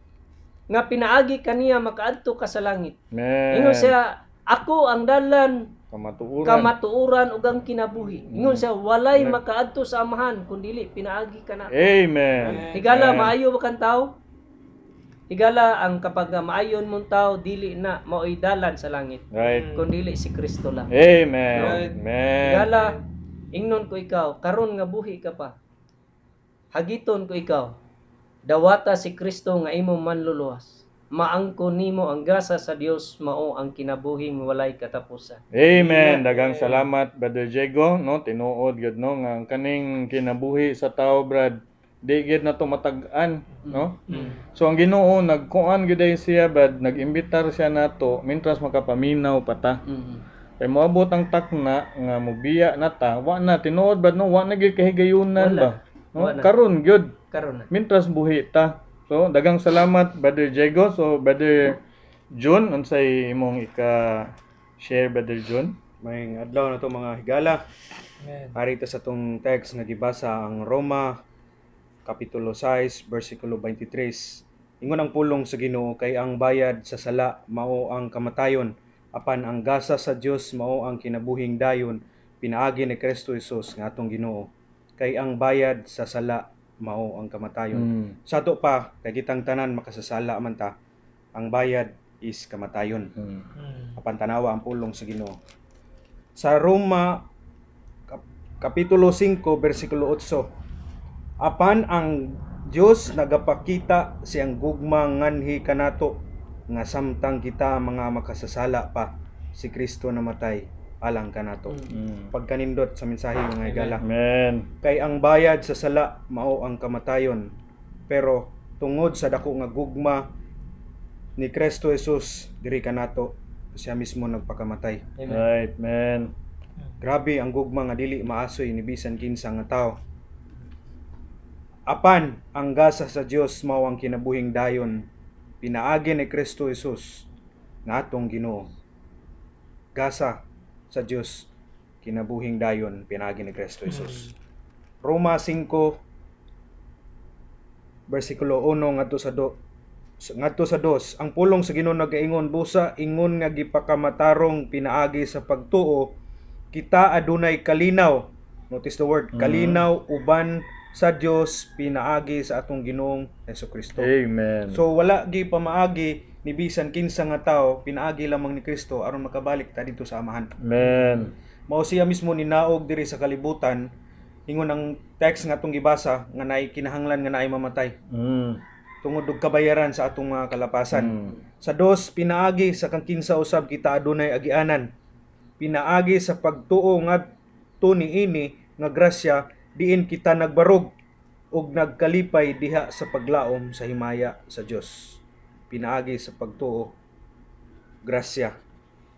nga 0.65 0.81
pinaagi 0.89 1.45
kaniya 1.45 1.77
makaadto 1.77 2.33
ka 2.33 2.49
sa 2.49 2.61
langit. 2.61 2.97
Amen. 3.13 3.61
Ingon 3.61 3.77
siya, 3.77 4.25
ako 4.45 4.89
ang 4.89 5.05
dalan 5.05 5.69
Kamatuuran. 5.93 6.45
kamatuuran 6.45 7.29
ug 7.31 7.43
ang 7.45 7.61
kinabuhi. 7.61 8.33
Ingon 8.33 8.57
siya, 8.57 8.73
walay 8.73 9.21
makaadto 9.23 9.85
sa 9.85 10.01
amahan 10.01 10.43
kundili 10.49 10.89
pinaagi 10.89 11.45
ka 11.45 11.53
na. 11.55 11.69
Amen. 11.69 12.73
Higala 12.73 13.13
Amen. 13.13 13.19
maayo 13.21 13.53
ba 13.53 13.59
kang 13.61 13.79
tao? 13.79 14.01
Higala 15.25 15.81
ang 15.81 15.97
kapag 16.05 16.29
maayon 16.29 16.85
mong 16.85 17.09
tao 17.09 17.41
dili 17.41 17.73
na 17.73 18.05
mao'y 18.05 18.37
dalan 18.37 18.77
sa 18.77 18.93
langit. 18.93 19.25
Right. 19.33 19.73
Kundili 19.73 20.13
si 20.13 20.29
Kristo 20.29 20.69
lang. 20.69 20.89
Amen. 20.93 21.61
Amen. 21.97 22.45
Higala 22.53 22.81
ingnon 23.49 23.89
ko 23.89 23.97
ikaw 23.97 24.37
karon 24.37 24.77
nga 24.77 24.85
buhi 24.85 25.17
ka 25.17 25.33
pa. 25.33 25.57
Hagiton 26.73 27.25
ko 27.25 27.33
ikaw. 27.33 27.65
Dawata 28.45 28.93
si 28.93 29.17
Kristo 29.17 29.57
nga 29.65 29.73
imong 29.73 30.05
manluluwas. 30.05 30.85
Maangko 31.09 31.73
nimo 31.73 32.13
ang 32.13 32.21
grasa 32.21 32.61
sa 32.61 32.77
Dios 32.77 33.17
mao 33.17 33.57
ang 33.57 33.73
kinabuhing 33.73 34.37
walay 34.45 34.77
katapusan. 34.77 35.41
Amen. 35.49 36.21
Dagang 36.21 36.53
salamat 36.53 37.17
Brother 37.17 37.49
Diego, 37.49 37.97
no? 37.97 38.21
Tinuod 38.21 38.77
gud 38.77 39.01
no 39.01 39.17
nga 39.25 39.41
ang 39.41 39.49
kaning 39.49 40.05
kinabuhi 40.13 40.77
sa 40.77 40.93
tao, 40.93 41.25
brad. 41.25 41.57
Di 42.05 42.21
gid 42.21 42.45
na 42.45 42.53
to 42.53 42.69
matag-an, 42.69 43.41
no? 43.65 43.97
So 44.53 44.69
ang 44.69 44.77
Ginoo 44.77 45.25
nagkuan 45.25 45.89
gid 45.89 46.05
ay 46.05 46.13
siya, 46.13 46.45
brad, 46.45 46.77
nag-imbitar 46.77 47.49
siya 47.49 47.73
nato 47.73 48.21
mintras 48.21 48.61
makapaminaw 48.61 49.41
pa 49.41 49.57
ta. 49.57 49.73
Mm. 49.89 50.21
Kay 50.61 50.69
moabot 50.69 51.09
ang 51.09 51.33
takna 51.33 51.89
nga 51.97 52.21
mobiya 52.21 52.77
na 52.77 52.93
ta, 52.93 53.17
wa 53.17 53.41
na 53.41 53.57
tinuod 53.57 54.05
brad 54.05 54.13
no, 54.13 54.29
wa 54.29 54.45
na 54.45 54.53
gid 54.53 54.77
kahigayunan 54.77 55.49
ba? 55.57 55.81
No? 56.13 56.29
Karon 56.45 56.85
gyud 56.85 57.14
Karon 57.33 57.61
na. 57.61 57.65
mintras 57.73 58.05
buhi 58.09 58.47
ta. 58.49 58.85
So 59.05 59.29
dagang 59.29 59.61
salamat 59.61 60.17
Brother 60.17 60.49
Diego. 60.49 60.89
So 60.93 61.21
Brother 61.21 61.81
June, 62.33 62.73
unsay 62.73 63.29
imong 63.29 63.61
ika 63.69 64.25
share 64.81 65.13
Brother 65.13 65.37
June? 65.41 65.77
May 66.01 66.37
adlaw 66.37 66.73
na 66.73 66.81
to 66.81 66.89
mga 66.89 67.21
higala. 67.21 67.65
Ari 68.53 68.81
ta 68.81 68.89
sa 68.89 69.01
tong 69.01 69.41
text 69.41 69.77
nga 69.77 69.85
gibasa 69.85 70.29
ang 70.31 70.65
Roma 70.65 71.21
kapitulo 72.05 72.53
6 72.53 73.09
bersikulo 73.09 73.57
23. 73.57 74.81
Ingon 74.85 75.01
ang 75.01 75.09
pulong 75.09 75.45
sa 75.49 75.57
Ginoo 75.57 75.97
kay 75.97 76.17
ang 76.17 76.37
bayad 76.37 76.85
sa 76.85 76.97
sala 76.97 77.41
mao 77.49 77.89
ang 77.89 78.13
kamatayon 78.13 78.77
apan 79.15 79.47
ang 79.47 79.63
gasa 79.63 79.95
sa 79.95 80.13
Dios 80.13 80.51
mao 80.51 80.83
ang 80.83 80.99
kinabuhing 80.99 81.55
dayon 81.55 82.03
pinaagi 82.43 82.83
ni 82.83 82.99
Kristo 82.99 83.31
Jesus 83.33 83.73
nga 83.73 83.87
atong 83.89 84.11
Ginoo 84.11 84.51
kay 84.99 85.15
ang 85.15 85.39
bayad 85.39 85.87
sa 85.87 86.03
sala 86.03 86.51
mao 86.77 87.19
ang 87.19 87.31
kamatayon. 87.31 87.79
Mm. 87.79 88.07
Sa 88.27 88.43
ato 88.43 88.59
pa 88.59 88.91
kay 88.99 89.15
kitang 89.15 89.47
tanan 89.47 89.75
makasasala 89.75 90.35
man 90.39 90.59
ta 90.59 90.75
ang 91.31 91.47
bayad 91.47 91.95
is 92.19 92.47
kamatayon 92.47 93.11
Mm. 93.11 93.41
apan 93.95 94.15
tanawa 94.15 94.51
ang 94.51 94.63
pulong 94.63 94.91
sa 94.91 95.03
Ginoo. 95.03 95.39
Sa 96.35 96.59
Roma 96.59 97.23
kap- 98.07 98.27
kapitulo 98.59 99.11
5 99.11 99.39
bersikulo 99.55 100.11
8. 100.11 100.51
Apan 101.35 101.83
ang 101.87 102.31
Dios 102.65 103.13
nagapakita 103.13 104.19
siyang 104.25 104.57
gugma 104.57 105.05
nganhi 105.05 105.61
kanato 105.61 106.17
nga 106.65 106.81
samtang 106.81 107.39
kita 107.39 107.77
mga 107.77 108.09
makasasala 108.09 108.89
pa 108.89 109.15
si 109.53 109.69
Kristo 109.69 110.09
namatay 110.09 110.65
alang 111.03 111.29
kanato. 111.29 111.75
Mm. 111.75 112.31
Pagkanindot 112.31 112.95
sa 112.95 113.05
mensahe 113.05 113.37
mga 113.37 113.65
higala. 113.71 113.97
Amen. 113.99 114.79
Kay 114.79 115.03
ang 115.03 115.19
bayad 115.19 115.61
sa 115.61 115.75
sala 115.75 116.23
mao 116.31 116.63
ang 116.63 116.79
kamatayon. 116.79 117.51
Pero 118.07 118.53
tungod 118.79 119.17
sa 119.19 119.27
dako 119.27 119.59
nga 119.59 119.69
gugma 119.69 120.31
ni 121.35 121.51
Kristo 121.51 121.91
Jesus 121.91 122.47
diri 122.63 122.79
kanato 122.79 123.35
siya 123.75 123.93
mismo 123.93 124.23
nagpakamatay. 124.25 125.19
Amen. 125.19 125.35
Right, 125.35 125.73
man. 125.75 126.21
Grabe 126.95 127.43
ang 127.43 127.51
gugma 127.51 127.83
nga 127.91 127.95
dili 127.95 128.23
maasoy 128.23 128.71
ni 128.71 128.79
bisan 128.79 129.19
kinsa 129.19 129.51
nga 129.51 129.67
tao. 129.67 129.91
Apan 131.85 132.39
ang 132.55 132.73
gasa 132.73 133.05
sa 133.05 133.21
Dios 133.21 133.61
mao 133.61 133.85
ang 133.85 133.99
kinabuhing 133.99 134.49
dayon 134.55 135.05
pinaagi 135.61 136.17
ni 136.17 136.25
Kristo 136.25 136.71
Jesus 136.71 137.25
nga 137.85 138.01
atong 138.01 138.25
Ginoo. 138.31 138.69
Gasa 139.93 140.44
sa 140.95 141.03
Dios 141.03 141.51
kinabuhing 141.99 142.55
dayon 142.55 143.03
pinaagi 143.03 143.43
ni 143.43 143.51
Kristo 143.51 143.83
Jesus. 143.83 144.31
Roma 145.03 145.35
5 145.35 145.67
bersikulo 148.07 148.63
1 148.63 148.79
ngadto 148.79 149.19
sa 149.19 149.35
do 149.35 149.59
ngadto 150.15 150.63
sa 150.63 150.79
dos 150.79 151.19
ang 151.19 151.35
pulong 151.35 151.59
sa 151.59 151.75
Ginoo 151.75 151.91
nagaingon 151.91 152.47
busa 152.47 152.95
ingon 152.95 153.43
nga 153.43 153.51
gipakamatarong 153.51 154.71
pinaagi 154.71 155.27
sa 155.27 155.43
pagtuo 155.43 156.15
kita 156.71 157.11
adunay 157.11 157.59
kalinaw 157.59 158.31
notice 158.71 158.95
the 158.95 159.03
word 159.03 159.33
kalinaw 159.35 160.07
uban 160.07 160.63
sa 160.95 161.11
Dios 161.11 161.67
pinaagi 161.75 162.39
sa 162.47 162.63
atong 162.63 162.87
Ginoong 162.87 163.27
Hesus 163.43 163.67
Kristo 163.67 163.99
Amen. 163.99 164.71
so 164.71 164.95
wala 164.95 165.27
gi 165.27 165.43
pamaagi 165.43 166.23
ni 166.45 166.53
bisan 166.53 166.93
kinsa 166.93 167.25
nga 167.25 167.41
tao 167.41 167.81
pinaagi 167.81 168.29
lamang 168.29 168.53
ni 168.53 168.61
Kristo 168.61 169.01
aron 169.01 169.25
makabalik 169.25 169.73
ta 169.73 169.81
dito 169.81 170.05
sa 170.05 170.21
amahan 170.21 170.53
Amen. 170.61 171.33
mao 171.65 171.81
siya 171.81 172.05
mismo 172.05 172.29
ninaog 172.37 172.85
diri 172.85 173.01
sa 173.01 173.17
kalibutan 173.17 173.89
ingon 174.45 174.69
ang 174.69 174.83
text 175.17 175.49
nga 175.49 175.57
atong 175.57 175.73
gibasa 175.73 176.29
nga 176.29 176.45
naay 176.45 176.69
kinahanglan 176.69 177.25
nga 177.25 177.33
naay 177.33 177.49
mamatay 177.49 177.97
Mm. 178.13 178.61
tungod 179.01 179.25
og 179.25 179.41
kabayaran 179.41 179.89
sa 179.89 180.05
atong 180.05 180.29
mga 180.29 180.53
kalapasan 180.53 181.05
Mm. 181.05 181.31
sa 181.57 181.73
dos 181.73 182.13
pinaagi 182.13 182.77
sa 182.77 182.93
kang 182.93 183.01
kinsa 183.01 183.41
usab 183.41 183.65
kita 183.65 183.97
adunay 183.97 184.29
agianan 184.29 184.93
pinaagi 185.57 186.21
sa 186.21 186.37
pagtuo 186.37 187.01
nga 187.09 187.25
niini 187.85 188.57
nga 188.81 188.89
grasya 188.89 189.49
diin 189.77 190.09
kita 190.09 190.33
nagbarog 190.33 190.89
ug 191.53 191.65
nagkalipay 191.69 192.57
diha 192.57 192.89
sa 192.89 193.05
paglaom 193.13 193.69
sa 193.77 193.85
himaya 193.85 194.41
sa 194.49 194.65
Dios 194.65 195.21
pinaagi 195.67 196.17
sa 196.21 196.33
pagtuo 196.35 196.93
grasya 198.05 198.53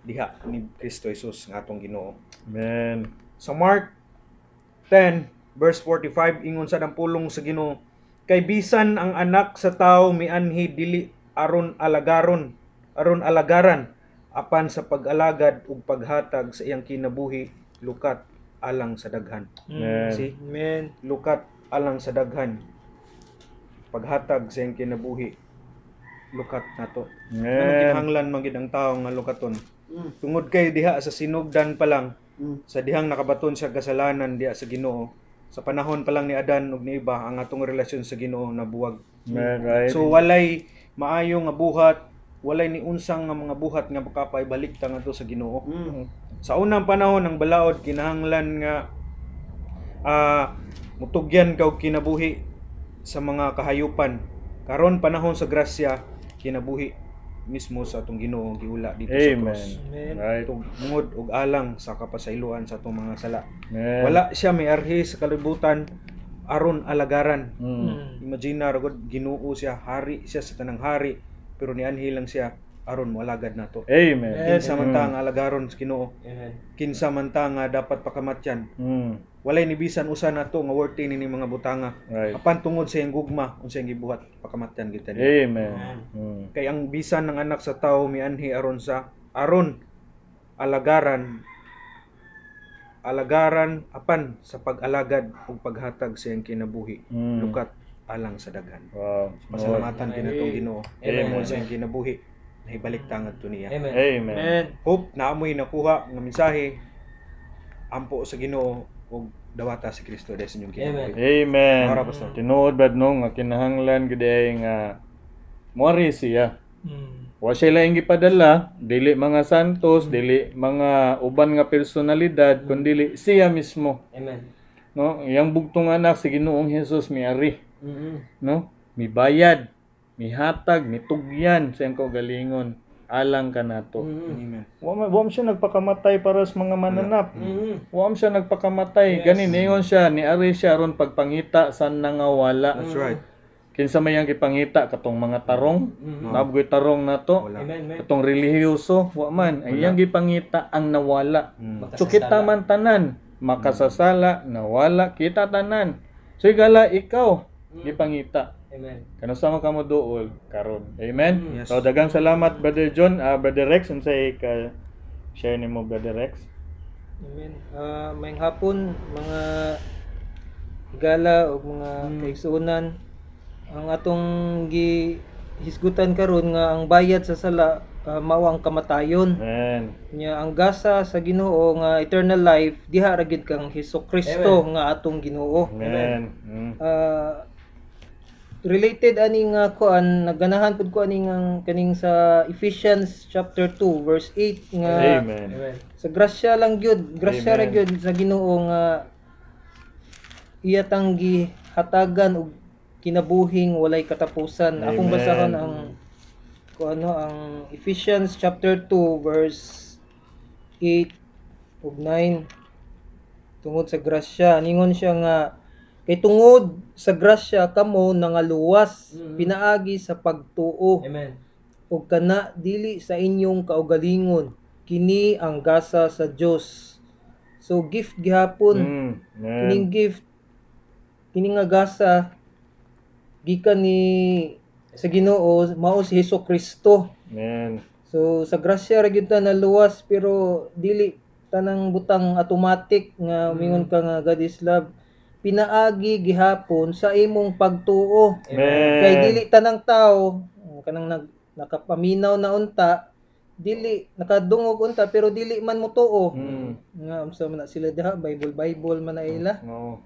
diha 0.07 0.39
ni 0.47 0.63
Kristo 0.79 1.11
Jesus 1.11 1.51
nga 1.51 1.59
atong 1.59 1.83
Ginoo 1.83 2.15
Amen. 2.47 3.11
sa 3.35 3.51
Mark 3.51 3.91
10 4.87 5.27
verse 5.59 5.83
45 5.83 6.47
ingon 6.47 6.69
sa 6.71 6.79
pulong 6.87 7.27
sa 7.27 7.43
Ginoo 7.43 7.83
kay 8.23 8.43
bisan 8.43 8.95
ang 8.95 9.15
anak 9.15 9.59
sa 9.59 9.75
tao 9.75 10.15
mianhi 10.15 10.71
dili 10.71 11.11
aron 11.35 11.75
alagaron 11.75 12.55
aron 12.95 13.21
alagaran 13.23 13.91
apan 14.31 14.71
sa 14.71 14.87
pag-alagad 14.87 15.67
ug 15.67 15.83
paghatag 15.83 16.55
sa 16.55 16.63
iyang 16.63 16.85
kinabuhi 16.87 17.51
lukat 17.83 18.23
alang 18.63 18.95
sa 18.95 19.11
daghan 19.11 19.51
Amen. 19.67 20.11
si 20.15 20.33
lukat 21.03 21.43
alang 21.67 21.99
sa 21.99 22.15
daghan 22.15 22.63
paghatag 23.91 24.47
sa 24.47 24.63
iyang 24.63 24.77
kinabuhi 24.77 25.35
lukat 26.35 26.63
nato 26.75 27.07
Amen. 27.31 27.93
kinahanglan 27.93 28.27
man 28.27 28.39
gid 28.43 28.55
ang 28.55 28.67
tawo 28.67 28.99
nga 29.03 29.11
lukaton 29.13 29.55
Mm. 29.87 30.19
Tungod 30.19 30.51
kay 30.51 30.75
diha 30.75 30.99
sa 30.99 31.07
sinugdan 31.07 31.79
pa 31.79 31.87
lang, 31.87 32.11
Mm. 32.35 32.59
sa 32.67 32.83
dihang 32.83 33.07
nakabaton 33.07 33.55
sa 33.55 33.71
kasalanan 33.71 34.35
diha 34.35 34.51
sa 34.51 34.67
Ginoo, 34.67 35.15
sa 35.47 35.63
panahon 35.63 36.03
pa 36.03 36.11
lang 36.11 36.27
ni 36.27 36.35
Adan 36.35 36.75
ug 36.75 36.83
ni 36.83 36.99
Iba 36.99 37.23
ang 37.23 37.39
atong 37.39 37.63
relasyon 37.63 38.03
sa 38.03 38.19
Ginoo 38.19 38.51
nabuwag. 38.51 38.99
Man, 39.31 39.63
right. 39.63 39.87
So 39.87 40.11
walay 40.11 40.67
maayo 40.99 41.39
nga 41.39 41.55
buhat, 41.55 41.97
walay 42.43 42.67
ni 42.67 42.83
unsang 42.83 43.31
nga 43.31 43.35
mga 43.35 43.55
buhat 43.55 43.87
nga 43.87 44.03
makapay 44.03 44.43
balik 44.43 44.75
ta 44.75 44.91
ngadto 44.91 45.15
sa 45.15 45.23
Ginoo. 45.23 45.63
Mm. 45.63 46.03
Sa 46.43 46.59
unang 46.59 46.83
panahon 46.83 47.23
ng 47.23 47.39
balaod 47.39 47.79
kinahanglan 47.79 48.59
nga 48.59 48.91
ah 50.03 50.51
mutugyan 50.99 51.55
ka 51.55 51.63
og 51.63 51.79
kinabuhi 51.79 52.43
sa 53.07 53.23
mga 53.23 53.55
kahayupan. 53.55 54.19
Karon 54.67 54.99
panahon 54.99 55.31
sa 55.31 55.47
grasya 55.47 56.03
kinabuhi 56.47 56.95
mismo 57.47 57.87
sa 57.87 58.03
atong 58.03 58.19
Ginoo 58.19 58.55
ang 58.55 58.59
giula 58.59 58.91
dito 58.95 59.15
sa 59.15 59.23
Amen. 59.23 59.43
cross. 59.43 59.63
Right. 59.91 60.45
Tungod 60.47 61.05
og 61.15 61.27
alang 61.31 61.79
sa 61.79 61.95
kapasayloan 61.95 62.67
sa 62.67 62.75
atong 62.79 62.95
mga 62.95 63.13
sala. 63.15 63.41
Man. 63.71 64.03
Wala 64.03 64.21
siya 64.35 64.51
may 64.51 64.67
arhi 64.67 65.07
sa 65.07 65.15
kalibutan 65.19 65.87
aron 66.47 66.83
alagaran. 66.87 67.55
Mm. 67.59 68.23
Imagine 68.23 68.57
na 68.59 68.71
ragod 68.71 68.95
Ginoo 69.11 69.51
siya, 69.51 69.75
hari 69.79 70.23
siya 70.23 70.43
sa 70.43 70.55
tanang 70.55 70.79
hari, 70.79 71.19
pero 71.59 71.75
nianhi 71.75 72.07
lang 72.11 72.27
siya 72.27 72.55
aron 72.87 73.11
moalagad 73.11 73.59
nato. 73.59 73.83
Amen. 73.91 74.31
Kinsa 74.47 74.79
man 74.79 74.95
ta 74.95 75.11
nga 75.11 75.19
alagaron 75.19 75.67
sa 75.67 75.75
Ginoo, 75.75 76.15
Amen. 76.23 76.51
kinsa 76.79 77.11
man 77.11 77.35
ta 77.35 77.51
nga 77.51 77.67
dapat 77.67 77.99
pakamatyan. 77.99 78.71
Mm. 78.79 79.36
Walay 79.47 79.63
ni 79.63 79.79
bisan 79.79 80.11
usa 80.11 80.27
nato 80.27 80.59
nga 80.59 80.75
worthy 80.75 81.07
ni 81.07 81.15
mga 81.23 81.47
butanga. 81.47 81.95
Right. 82.11 82.35
Apan 82.35 82.59
tungod 82.59 82.91
sa 82.91 82.99
iyang 82.99 83.15
gugma 83.15 83.55
unsa 83.63 83.79
iyang 83.79 83.95
gibuhat 83.95 84.19
pakamatyan 84.43 84.91
kita 84.91 85.15
niya. 85.15 85.47
Amen. 85.47 85.71
Mm. 86.11 86.41
Kay 86.51 86.67
ang 86.67 86.91
bisan 86.91 87.31
ng 87.31 87.39
anak 87.39 87.63
sa 87.63 87.79
tao 87.79 88.11
mianhi 88.11 88.51
aron 88.51 88.75
sa 88.83 89.07
aron 89.31 89.79
alagaran 90.59 91.47
alagaran 93.07 93.87
apan 93.95 94.35
sa 94.43 94.59
pag-alagad 94.59 95.31
ug 95.47 95.63
paghatag 95.63 96.19
sa 96.19 96.27
iyang 96.27 96.43
kinabuhi 96.43 97.07
Mm. 97.07 97.47
lukat 97.47 97.71
alang 98.11 98.35
sa 98.35 98.51
daghan. 98.51 98.83
Wow. 98.91 99.31
Pasalamatan 99.47 100.11
kinatong 100.11 100.51
Ginoo. 100.59 100.83
Amen. 100.99 101.47
Sa 101.47 101.55
iyang 101.55 101.71
kinabuhi 101.71 102.19
nahibalik 102.67 103.07
ta 103.07 103.23
ngadto 103.23 103.47
niya. 103.47 103.71
Amen. 103.71 103.95
Amen. 103.95 104.63
Hope 104.83 105.15
na 105.15 105.31
amoy 105.31 105.55
nakuha 105.55 106.11
nga 106.11 106.19
mensahe 106.19 106.75
ampo 107.87 108.27
sa 108.27 108.35
Ginoo 108.35 108.83
ug 109.07 109.31
dawata 109.57 109.89
si 109.89 110.05
Kristo 110.05 110.37
dahil 110.37 110.45
sa 110.45 110.55
inyong 110.61 110.73
kinabuhi. 110.77 111.17
Amen. 111.17 111.83
Mara, 111.89 112.05
Pastor. 112.05 112.29
Tinuod 112.37 112.77
bad 112.77 112.93
no 112.93 113.25
nga 113.25 113.33
kinahanglan 113.33 114.05
ay 114.13 114.47
nga 114.61 114.75
mori 115.73 116.13
siya. 116.13 116.61
Wa 117.37 117.53
siya 117.53 117.69
lang 117.73 117.97
gipadala, 117.97 118.73
dili 118.81 119.13
mga 119.13 119.41
santos, 119.45 120.09
dili 120.09 120.53
mga 120.53 121.21
uban 121.21 121.53
nga 121.57 121.65
personalidad, 121.69 122.65
kundi 122.65 123.13
siya 123.17 123.49
mismo. 123.49 124.01
Amen. 124.13 124.53
No, 124.97 125.21
iyang 125.21 125.53
bugtong 125.53 125.93
anak 125.93 126.17
si 126.17 126.33
Ginoong 126.33 126.73
Hesus 126.73 127.13
miari, 127.13 127.61
Mm. 127.77 128.41
no? 128.41 128.73
Mibayad, 128.97 129.69
mihatag, 130.17 130.89
mitugyan 130.89 131.77
sa 131.77 131.85
iyang 131.85 131.93
kaugalingon 131.93 132.73
alang 133.07 133.55
kanato. 133.55 134.03
Mm. 134.03 134.31
Amen. 134.35 134.63
Wa 134.83 135.07
wa 135.07 135.31
siya 135.31 135.47
nagpakamatay 135.47 136.19
para 136.19 136.43
sa 136.43 136.55
mga 136.59 136.75
mananap. 136.75 137.27
Mm. 137.33 137.87
Wa 137.91 138.11
man 138.11 138.19
siya 138.19 138.29
nagpakamatay. 138.35 139.23
Ganin 139.23 139.55
ingon 139.55 139.83
siya 139.83 140.11
ni 140.11 140.27
ari 140.27 140.51
siya 140.51 140.75
ron 140.75 140.99
pagpangita 140.99 141.71
sa 141.71 141.87
nangawala. 141.87 142.83
That's 142.83 142.95
right. 142.95 143.19
Kinsa 143.77 144.01
may 144.01 144.17
yang 144.17 144.25
gipangita 144.25 144.89
katong 144.89 145.21
mga 145.21 145.45
tarong, 145.45 145.93
Mm. 146.01 146.33
nabgoy 146.33 146.65
tarong 146.65 147.05
nato. 147.05 147.45
Katong 148.01 148.25
relihiyoso, 148.25 149.13
wa 149.13 149.29
man. 149.29 149.61
Ay 149.61 149.85
yang 149.85 149.93
gipangita 149.93 150.65
ang 150.73 150.89
nawala. 150.89 151.53
Mm. 151.61 151.93
So 151.93 152.09
kita 152.09 152.41
man 152.41 152.65
tanan, 152.65 153.21
makasasala, 153.37 154.49
nawala, 154.49 155.13
kita 155.13 155.45
tanan. 155.53 156.01
So 156.41 156.49
igala 156.49 156.89
ikaw 156.89 157.45
gipangita. 157.85 158.56
Amen. 158.77 159.09
Kano 159.17 159.33
sa 159.33 159.49
mga 159.49 159.65
kamo 159.65 159.81
duol 159.89 160.29
karon. 160.53 160.93
Amen. 161.01 161.57
Yes. 161.57 161.73
So 161.73 161.81
dagang 161.81 162.13
salamat 162.13 162.61
Brother 162.61 162.93
John, 162.93 163.17
ah, 163.17 163.33
Brother 163.33 163.65
Rex 163.65 163.89
unsay 163.89 164.37
ka 164.37 164.69
share 165.33 165.57
nimo 165.57 165.81
Brother 165.81 166.13
Rex. 166.13 166.37
Amen. 167.25 167.57
Ah, 167.73 168.13
mayang 168.13 168.37
hapon 168.37 168.93
mga 169.17 169.41
higala 170.93 171.49
o 171.49 171.57
mga 171.57 172.21
kaigsuonan 172.21 173.01
ang 173.73 173.85
atong 173.89 174.25
gi 174.69 175.17
hisgutan 175.65 176.13
karon 176.13 176.53
nga 176.53 176.77
ang 176.77 176.85
bayad 176.85 177.25
sa 177.25 177.33
sala 177.33 177.81
uh, 178.05 178.21
mao 178.21 178.45
ang 178.45 178.61
kamatayon. 178.61 179.41
Amen. 179.41 179.83
Nya 180.13 180.37
ang 180.37 180.53
gasa 180.53 181.01
sa 181.01 181.17
Ginoo 181.17 181.81
nga 181.81 181.97
eternal 181.97 182.45
life 182.45 182.77
diha 182.85 183.17
ra 183.17 183.25
gyud 183.25 183.41
kang 183.41 183.73
Hesus 183.73 184.05
Kristo 184.05 184.69
nga 184.77 184.93
atong 184.93 185.17
Ginoo. 185.17 185.65
Amen. 185.73 186.21
Mm. 186.45 186.71
Ah, 186.77 187.49
related 188.65 189.21
ani 189.21 189.53
nga 189.53 189.69
kuan 189.77 190.25
nagganahan 190.25 190.73
pud 190.73 190.89
ko 190.89 191.05
ani 191.05 191.29
nga 191.29 191.61
kaning 191.61 191.93
sa 191.93 192.41
Ephesians 192.49 193.29
chapter 193.29 193.69
2 193.69 194.07
verse 194.07 194.33
8 194.33 194.81
nga 194.81 194.93
Amen. 195.21 195.49
Amen. 195.53 195.75
sa 195.93 196.07
grasya 196.09 196.57
lang 196.57 196.81
gyud 196.81 197.21
grasya 197.21 197.53
ra 197.53 197.65
gyud 197.69 198.01
sa 198.01 198.09
Ginoo 198.09 198.65
nga 198.65 199.05
iya 200.65 200.81
tanggi 200.81 201.53
hatagan 201.77 202.41
og 202.41 202.49
kinabuhing 203.05 203.77
walay 203.77 204.01
katapusan 204.01 204.81
akong 204.81 205.05
Amen. 205.05 205.13
basahon 205.13 205.53
ang 205.53 205.73
ko 206.77 206.93
ano 206.93 207.09
ang 207.13 207.37
Ephesians 207.73 208.33
chapter 208.37 208.73
2 208.73 209.21
verse 209.21 209.97
8 210.81 211.13
ug 211.85 211.93
9 211.93 213.61
tungod 213.61 213.85
sa 213.85 214.01
grasya 214.01 214.61
ningon 214.61 214.97
siya 214.97 215.13
nga 215.13 215.37
kay 216.07 216.15
tungod 216.15 216.79
sa 216.95 217.11
grasya 217.11 217.67
kamo 217.67 218.15
nangaluwas 218.15 219.11
Mhm. 219.11 219.35
pinaagi 219.35 219.99
sa 219.99 220.15
pagtuo 220.15 221.03
Amen. 221.03 221.35
ug 221.87 222.07
kana 222.07 222.55
dili 222.55 222.97
sa 222.97 223.15
inyong 223.15 223.63
kaugalingon 223.63 224.55
kini 224.83 225.35
ang 225.35 225.59
gasa 225.59 226.07
sa 226.07 226.25
Dios 226.25 226.95
so 227.59 227.83
gift 227.83 228.15
gihapon 228.17 228.75
Mm. 228.79 229.11
Kining 229.37 229.87
gift 229.91 230.23
kini 231.31 231.51
nga 231.51 231.67
gasa 231.67 232.31
gikan 233.43 233.79
ni 233.79 233.99
sa 234.97 235.05
Ginoo 235.07 235.67
mao 235.75 236.01
si 236.01 236.15
Hesus 236.15 236.41
Kristo 236.41 237.11
Amen. 237.27 237.83
so 238.07 238.41
sa 238.43 238.55
grasya 238.55 239.03
ra 239.03 239.11
gyud 239.11 239.27
ta 239.27 239.37
naluwas 239.37 240.01
pero 240.01 240.67
dili 240.73 241.19
tanang 241.47 241.91
butang 241.91 242.35
automatic 242.35 243.11
nga 243.15 243.51
mingon 243.51 243.83
ka 243.85 243.99
nga 243.99 244.19
God 244.19 244.39
is 244.39 244.59
love 244.59 244.87
pinaagi 245.39 246.19
gihapon 246.21 246.91
sa 246.91 247.11
imong 247.11 247.55
pagtuo 247.55 248.37
Amen. 248.45 248.99
kay 248.99 249.13
dili 249.23 249.41
tanang 249.45 249.79
tao 249.79 250.43
oh, 250.43 250.81
kanang 250.81 251.07
nag 251.07 251.23
nakapaminaw 251.53 252.35
na 252.35 252.51
unta 252.51 253.09
dili 253.53 254.05
nakadungog 254.13 254.77
unta 254.83 255.05
pero 255.05 255.29
dili 255.29 255.57
man 255.57 255.77
mo 255.77 255.89
tuo 255.89 256.29
Mm. 256.29 256.69
nga 257.01 257.17
unsa 257.23 257.45
man 257.45 257.59
na 257.59 257.65
sila 257.65 257.89
diha 257.89 258.13
Bible 258.13 258.53
Bible 258.53 258.99
man 258.99 259.17
na 259.17 259.25
ila 259.25 259.53
No. 259.65 259.97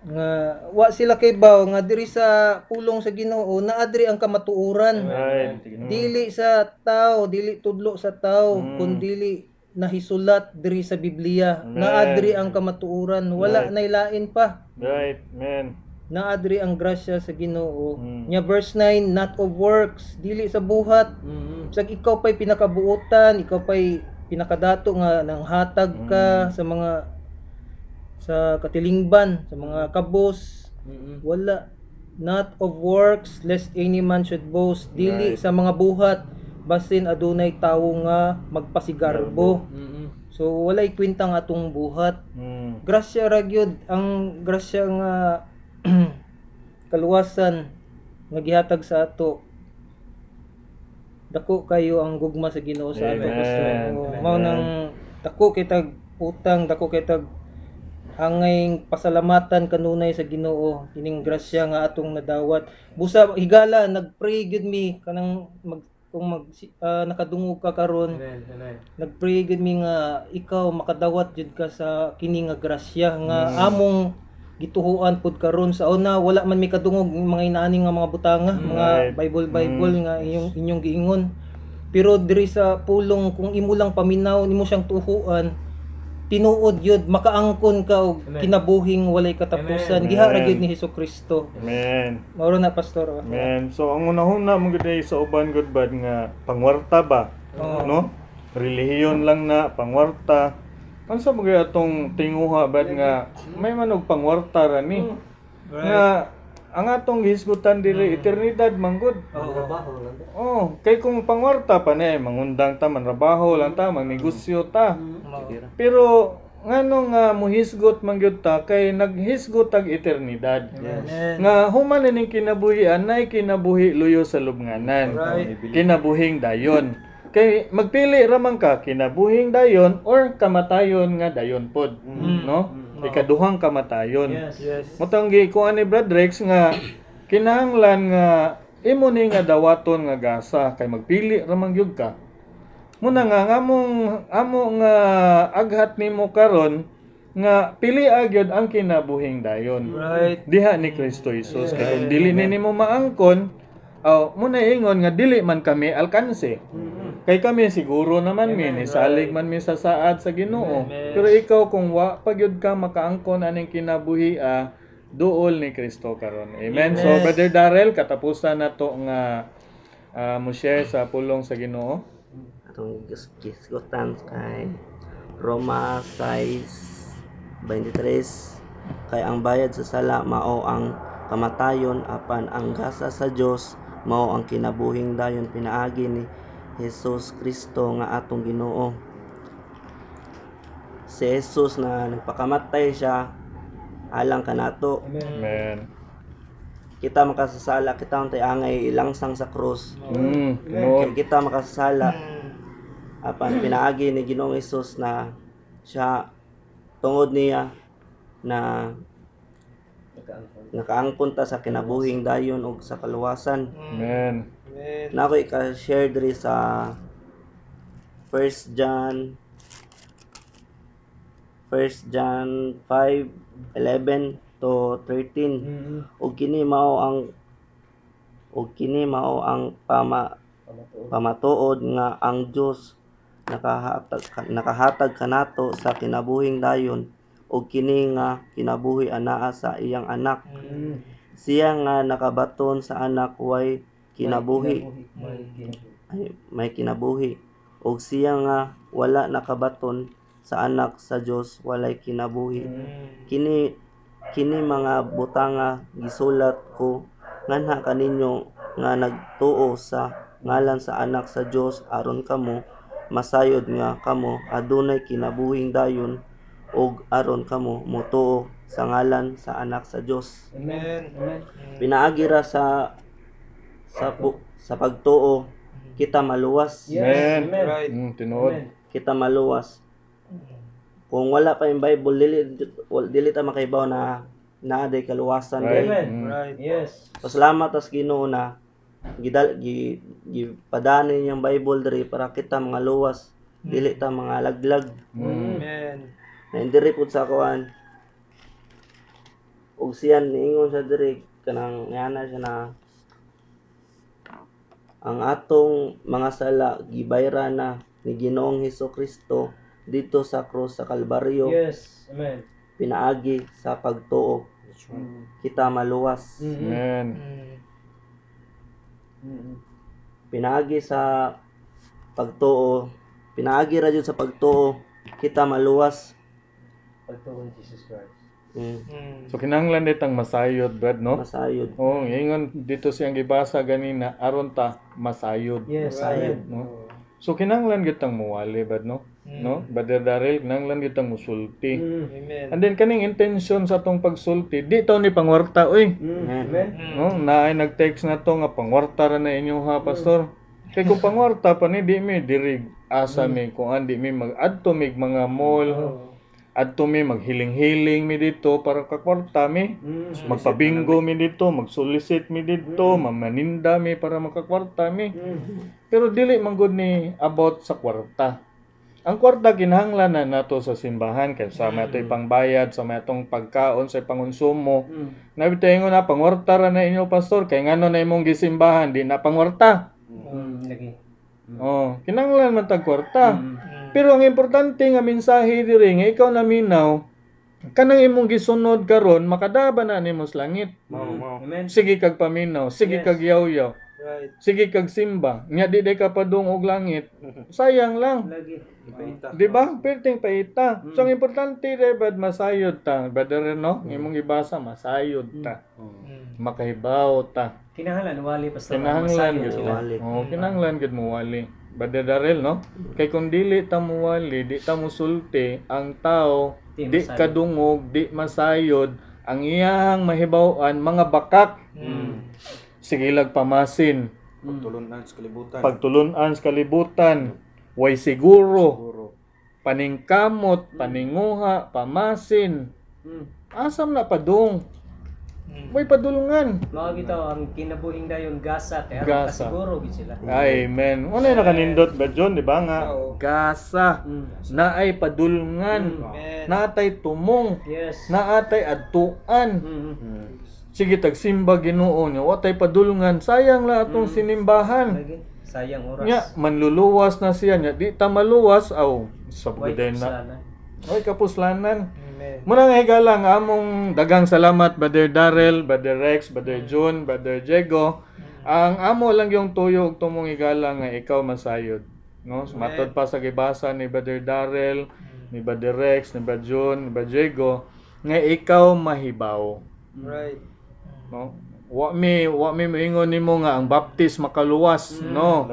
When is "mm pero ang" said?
383.40-384.22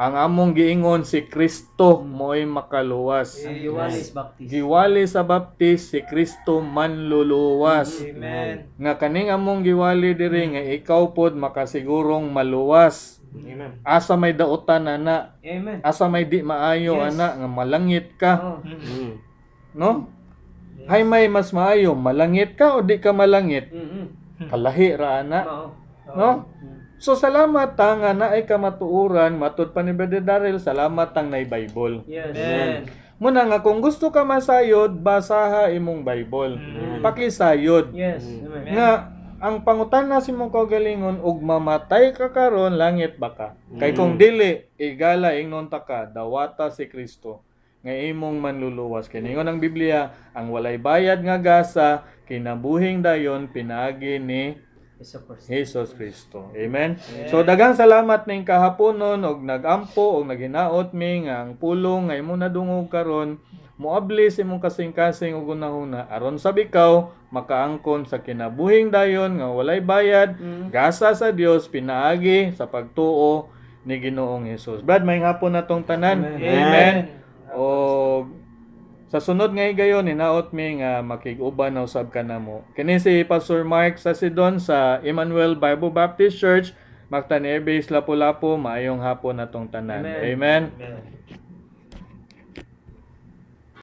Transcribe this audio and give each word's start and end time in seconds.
Ang 0.00 0.16
among 0.16 0.56
giingon 0.56 1.04
si 1.04 1.28
Kristo 1.28 2.00
mo'y 2.00 2.48
makaluwas. 2.48 3.36
Baptist. 3.36 4.48
Giwali 4.48 5.04
sa 5.04 5.20
baptis 5.20 5.92
si 5.92 6.00
Kristo 6.00 6.64
manluluwas. 6.64 8.00
Amen. 8.00 8.64
Nga 8.80 8.96
kaning 8.96 9.28
among 9.28 9.60
giwali 9.60 10.16
diri 10.16 10.56
nga 10.56 10.62
ikaw 10.64 11.12
pod 11.12 11.36
makasigurong 11.36 12.32
maluwas. 12.32 13.20
Amen. 13.36 13.76
Asa 13.84 14.16
may 14.16 14.32
dautan 14.32 14.88
ana, 14.88 15.36
Amen. 15.44 15.84
asa 15.84 16.08
may 16.08 16.24
di 16.24 16.40
maayo 16.40 16.96
Yes. 16.96 17.14
ana 17.14 17.26
nga 17.36 17.48
malangit 17.52 18.16
ka, 18.16 18.32
Oh. 18.40 18.58
Mm. 18.64 19.12
no? 19.76 20.08
Hay 20.88 21.04
may 21.04 21.28
mas 21.28 21.52
maayo, 21.52 21.92
malangit 21.92 22.56
ka 22.56 22.74
o 22.74 22.82
di 22.82 22.96
ka 22.96 23.12
malangit? 23.12 23.68
Mm. 23.68 24.06
Kalahi 24.48 24.88
ra 24.96 25.20
ana, 25.20 25.40
Mao. 25.44 25.66
no? 26.16 26.30
So 27.00 27.16
salamat 27.16 27.80
ta 27.80 27.96
nga 27.96 28.12
naay 28.12 28.44
ka 28.44 28.60
matuuran, 28.60 29.32
matud 29.40 29.72
pa 29.72 29.80
ni 29.80 29.96
Brother 29.96 30.20
Darrell, 30.20 30.60
salamat 30.60 31.16
tang 31.16 31.32
nay 31.32 31.48
Bible. 31.48 32.04
Yes. 32.04 32.36
Amen. 32.36 32.92
Muna 33.16 33.48
nga 33.48 33.64
kung 33.64 33.80
gusto 33.80 34.12
ka 34.12 34.20
masayod, 34.20 35.00
basaha 35.00 35.72
imong 35.72 36.04
Bible. 36.04 36.60
Pakisayod. 37.00 37.96
Yes. 37.96 38.28
Amen. 38.28 38.76
Nga 38.76 38.90
ang 39.40 39.64
pangutan 39.64 40.12
na 40.12 40.20
si 40.20 40.28
mong 40.28 40.52
kagalingon 40.52 41.24
ug 41.24 41.40
mamatay 41.40 42.12
ka 42.12 42.28
karon 42.28 42.76
langit 42.76 43.16
baka. 43.16 43.56
Kay 43.80 43.96
kung 43.96 44.20
dili 44.20 44.68
igala 44.76 45.32
ingnon 45.40 45.72
ta 45.72 45.80
ka 45.80 46.04
dawata 46.04 46.68
si 46.68 46.84
Kristo 46.84 47.40
nga 47.80 47.96
imong 47.96 48.36
manluluwas 48.36 49.08
kay 49.08 49.24
ningon 49.24 49.48
ang 49.48 49.56
Biblia 49.56 50.12
ang 50.36 50.52
walay 50.52 50.76
bayad 50.76 51.24
nga 51.24 51.40
gasa 51.40 52.04
kinabuhing 52.28 53.00
dayon 53.00 53.48
pinaagi 53.48 54.20
ni. 54.20 54.60
Jesus 55.48 55.96
Kristo. 55.96 56.52
Amen. 56.52 57.00
So 57.32 57.40
daghang 57.40 57.72
salamat 57.72 58.28
ning 58.28 58.44
kahaponon 58.44 59.24
og 59.24 59.40
nagampo 59.40 60.20
og 60.20 60.28
naghinaot 60.28 60.92
mi 60.92 61.24
nga 61.24 61.48
ang 61.48 61.56
pulong 61.56 62.12
nga 62.12 62.20
imo 62.20 62.36
nadungog 62.36 62.92
karon 62.92 63.40
moabli 63.80 64.28
sa 64.28 64.44
imong 64.44 64.60
kasing-kasing 64.60 65.32
ug 65.32 65.56
unahuna 65.56 66.04
aron 66.12 66.36
sa 66.36 66.52
bikaw 66.52 67.08
makaangkon 67.32 68.04
sa 68.04 68.20
kinabuhing 68.20 68.92
dayon 68.92 69.40
nga 69.40 69.48
walay 69.48 69.80
bayad 69.80 70.36
gasa 70.68 71.16
sa 71.16 71.32
Dios 71.32 71.64
pinaagi 71.64 72.52
sa 72.52 72.68
pagtuo 72.68 73.48
ni 73.88 73.96
Ginoong 73.96 74.44
Hesus. 74.52 74.84
Brad, 74.84 75.08
may 75.08 75.24
hapon 75.24 75.56
na 75.56 75.64
tong 75.64 75.80
tanan. 75.80 76.36
Amen. 76.36 77.08
O 77.56 78.28
sa 79.10 79.18
sunod 79.18 79.50
nga 79.50 79.66
higayon 79.66 80.06
hinaot 80.06 80.54
mi 80.54 80.78
nga 80.78 81.02
makig-uban 81.02 81.74
na 81.74 81.82
usab 81.82 82.14
ka 82.14 82.22
namo. 82.22 82.62
Kini 82.78 83.02
si 83.02 83.26
Pastor 83.26 83.66
Mark 83.66 83.98
sa 83.98 84.14
Sidon 84.14 84.62
sa 84.62 85.02
Emmanuel 85.02 85.58
Bible 85.58 85.90
Baptist 85.90 86.38
Church, 86.38 86.70
Mactan 87.10 87.42
Air 87.42 87.58
Base 87.58 87.90
Lapu-Lapu, 87.90 88.54
maayong 88.54 89.02
hapon 89.02 89.42
na 89.42 89.50
tong 89.50 89.66
tanan. 89.66 90.06
Amen. 90.06 90.22
Amen. 90.22 90.62
Amen. 90.78 91.39